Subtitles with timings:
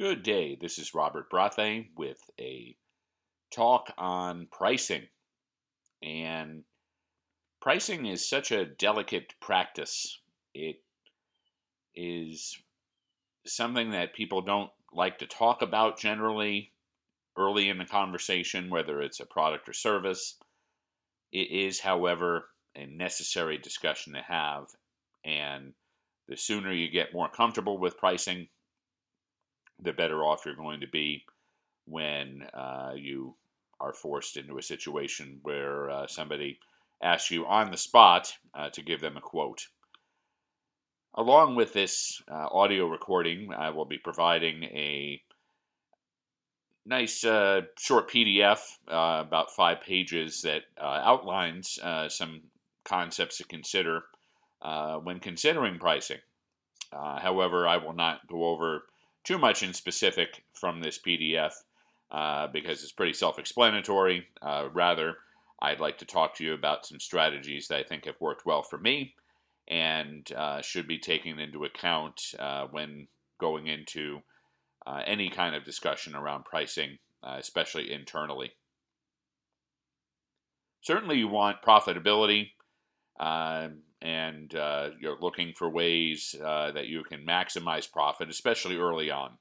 [0.00, 0.56] Good day.
[0.58, 2.74] This is Robert Braathe with a
[3.52, 5.06] talk on pricing.
[6.02, 6.64] And
[7.60, 10.18] pricing is such a delicate practice.
[10.54, 10.76] It
[11.94, 12.56] is
[13.46, 16.72] something that people don't like to talk about generally
[17.36, 20.38] early in the conversation, whether it's a product or service.
[21.30, 24.64] It is, however, a necessary discussion to have.
[25.26, 25.74] And
[26.26, 28.48] the sooner you get more comfortable with pricing,
[29.82, 31.24] the better off you're going to be
[31.86, 33.34] when uh, you
[33.80, 36.58] are forced into a situation where uh, somebody
[37.02, 39.66] asks you on the spot uh, to give them a quote.
[41.14, 45.20] Along with this uh, audio recording, I will be providing a
[46.86, 52.42] nice uh, short PDF, uh, about five pages, that outlines some
[52.84, 54.02] concepts to consider
[55.02, 56.20] when considering pricing.
[56.92, 58.84] however, I will not go over
[59.24, 61.52] too much in specific from this PDF
[62.10, 64.26] uh, because it's pretty self explanatory.
[64.42, 65.16] Uh, rather,
[65.60, 68.62] I'd like to talk to you about some strategies that I think have worked well
[68.62, 69.14] for me
[69.68, 73.06] and uh, should be taken into account uh, when
[73.38, 74.20] going into
[74.86, 78.50] uh, any kind of discussion around pricing, uh, especially internally.
[80.80, 82.48] Certainly, you want profitability
[84.02, 89.32] and uh, you're looking for ways uh, that you can maximize profit, especially early on.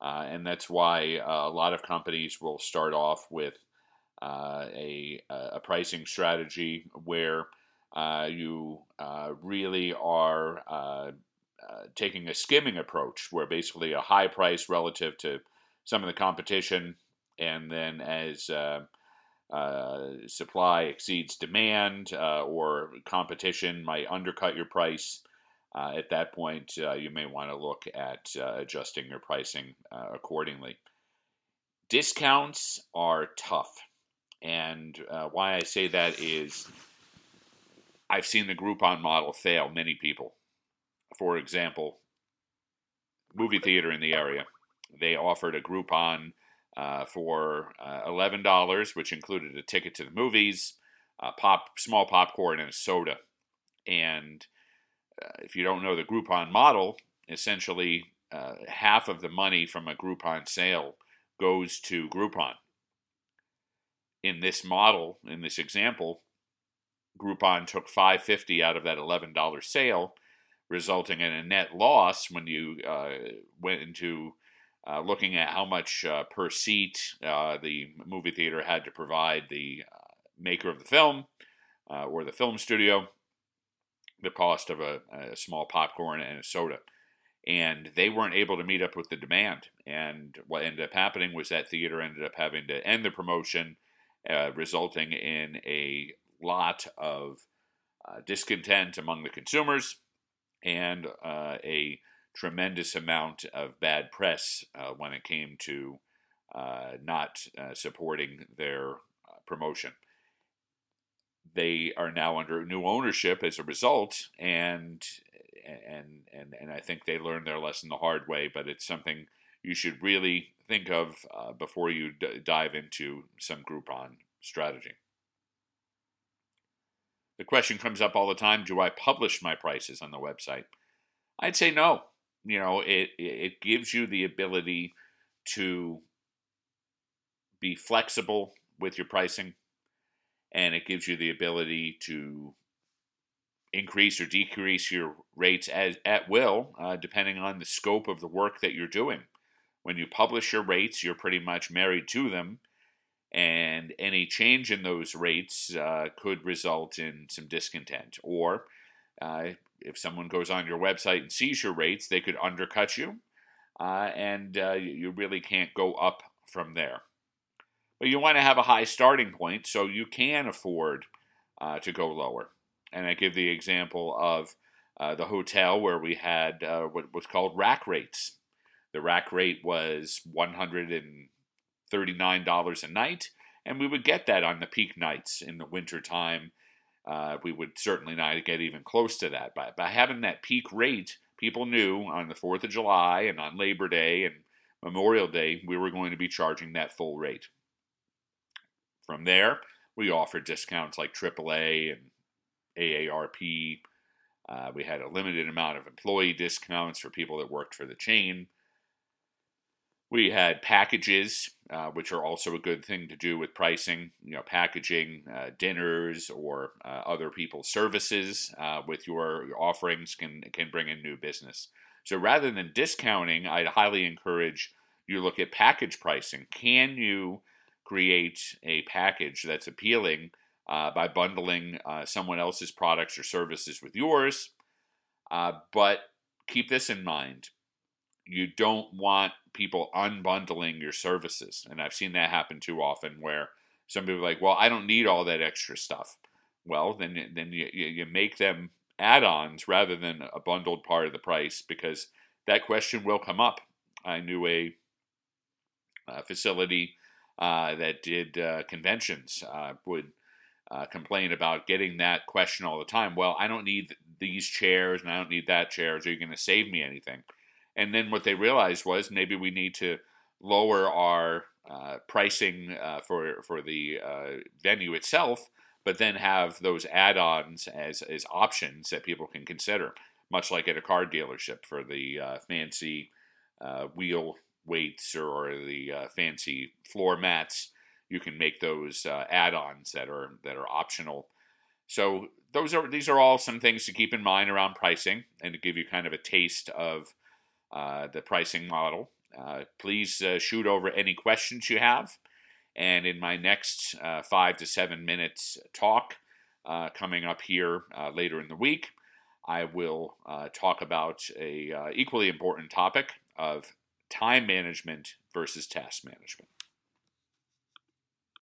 [0.00, 3.54] Uh, and that's why uh, a lot of companies will start off with
[4.20, 7.46] uh, a, a pricing strategy where
[7.94, 8.78] uh, you
[9.42, 11.12] really are
[11.94, 15.38] taking a skimming approach, where basically a high price relative to
[15.84, 16.96] some of the competition,
[17.38, 18.50] and then as
[19.52, 25.20] uh, supply exceeds demand uh, or competition might undercut your price,
[25.74, 29.74] uh, at that point uh, you may want to look at uh, adjusting your pricing
[30.14, 30.76] accordingly.
[31.88, 33.78] Discounts are tough.
[34.40, 34.98] And
[35.30, 36.66] why I say that is
[38.10, 40.34] I've seen the Groupon model fail many people.
[41.18, 41.98] For example,
[43.34, 44.46] movie theater in the area,
[45.00, 46.32] they offered a Groupon
[46.76, 50.74] uh, for uh, $11, which included a ticket to the movies,
[51.38, 53.16] pop, small popcorn, and a soda.
[53.86, 54.46] And
[55.22, 56.96] uh, if you don't know the Groupon model,
[57.28, 60.96] essentially uh, half of the money from a Groupon sale
[61.40, 62.54] goes to Groupon.
[64.22, 66.22] In this model, in this example,
[67.20, 70.14] Groupon took 550 out of that $11 sale,
[70.68, 73.10] resulting in a net loss when you uh,
[73.60, 74.32] went into
[74.86, 79.44] uh, looking at how much uh, per seat uh, the movie theater had to provide
[79.48, 79.98] the uh,
[80.38, 81.24] maker of the film
[81.90, 83.06] uh, or the film studio,
[84.22, 86.78] the cost of a, a, small popcorn and a soda.
[87.46, 89.68] And they weren't able to meet up with the demand.
[89.86, 93.76] And what ended up happening was that theater ended up having to end the promotion,
[94.28, 97.38] uh, resulting in a lot of
[98.26, 99.96] discontent among the consumers
[100.64, 101.98] and a
[102.34, 105.98] tremendous amount of bad press uh, when it came to
[106.54, 109.92] uh, not uh, supporting their uh, promotion.
[111.54, 115.04] They are now under new ownership as a result, and
[115.66, 118.50] and and and I think they learned their lesson the hard way.
[118.52, 119.26] But it's something
[119.62, 124.92] you should really think of uh, before you d- dive into some Groupon strategy.
[127.38, 130.64] The question comes up all the time: Do I publish my prices on the website?
[131.38, 132.02] I'd say no
[132.44, 134.94] you know it it gives you the ability
[135.44, 136.00] to
[137.60, 139.54] be flexible with your pricing
[140.52, 142.54] and it gives you the ability to
[143.72, 148.26] increase or decrease your rates as at will uh, depending on the scope of the
[148.26, 149.20] work that you're doing.
[149.82, 152.58] When you publish your rates you're pretty much married to them
[153.32, 158.64] and any change in those rates uh, could result in some discontent or
[159.22, 159.50] uh,
[159.80, 163.18] if someone goes on your website and sees your rates, they could undercut you,
[163.80, 167.02] uh, and uh, you really can't go up from there.
[168.00, 171.06] But you want to have a high starting point so you can afford
[171.60, 172.50] uh, to go lower.
[172.92, 174.56] And I give the example of
[174.98, 178.38] uh, the hotel where we had uh, what was called rack rates.
[178.92, 181.28] The rack rate was $139
[182.82, 183.30] a night,
[183.64, 186.50] and we would get that on the peak nights in the wintertime
[187.06, 189.52] uh, we would certainly not get even close to that.
[189.54, 193.58] But by having that peak rate, people knew on the 4th of July and on
[193.58, 194.34] Labor Day and
[194.82, 197.46] Memorial Day, we were going to be charging that full rate.
[199.06, 199.58] From there,
[199.96, 202.00] we offered discounts like AAA and
[202.78, 203.80] AARP.
[204.48, 207.94] Uh, we had a limited amount of employee discounts for people that worked for the
[207.94, 208.46] chain.
[210.12, 214.10] We had packages, uh, which are also a good thing to do with pricing.
[214.22, 220.14] You know, packaging uh, dinners or uh, other people's services uh, with your, your offerings
[220.14, 221.68] can can bring in new business.
[222.04, 224.74] So rather than discounting, I'd highly encourage
[225.06, 226.46] you look at package pricing.
[226.50, 227.40] Can you
[227.82, 230.32] create a package that's appealing
[230.68, 234.50] uh, by bundling uh, someone else's products or services with yours?
[235.72, 236.00] but
[236.46, 237.48] keep this in mind
[238.26, 241.66] you don't want people unbundling your services.
[241.70, 243.50] And I've seen that happen too often where
[243.86, 246.16] some people are like, well, I don't need all that extra stuff.
[246.64, 251.12] Well, then, then you, you make them add ons rather than a bundled part of
[251.12, 252.06] the price because
[252.46, 253.60] that question will come up.
[254.04, 254.74] I knew a,
[256.08, 256.94] a facility
[257.38, 260.12] uh, that did uh, conventions uh, would
[260.70, 263.14] uh, complain about getting that question all the time.
[263.14, 266.06] Well, I don't need these chairs and I don't need that chairs.
[266.06, 267.22] Are you going to save me anything?
[267.76, 269.98] And then what they realized was maybe we need to
[270.40, 274.30] lower our uh, pricing uh, for for the uh,
[274.62, 275.48] venue itself,
[275.84, 279.94] but then have those add-ons as as options that people can consider,
[280.30, 283.10] much like at a car dealership for the uh, fancy
[283.60, 284.34] uh, wheel
[284.66, 287.70] weights or, or the fancy floor mats.
[288.08, 291.28] You can make those add-ons that are that are optional.
[291.86, 295.54] So those are these are all some things to keep in mind around pricing and
[295.54, 297.14] to give you kind of a taste of
[297.72, 299.10] the pricing model.
[299.36, 302.18] Uh, please uh, shoot over any questions you have.
[302.76, 306.16] And in my next uh, five to seven minutes talk
[306.64, 307.82] uh, coming up here
[308.14, 308.88] later in the week,
[309.46, 310.16] I will
[310.54, 313.74] talk about a equally important topic of
[314.08, 316.48] time management versus task management.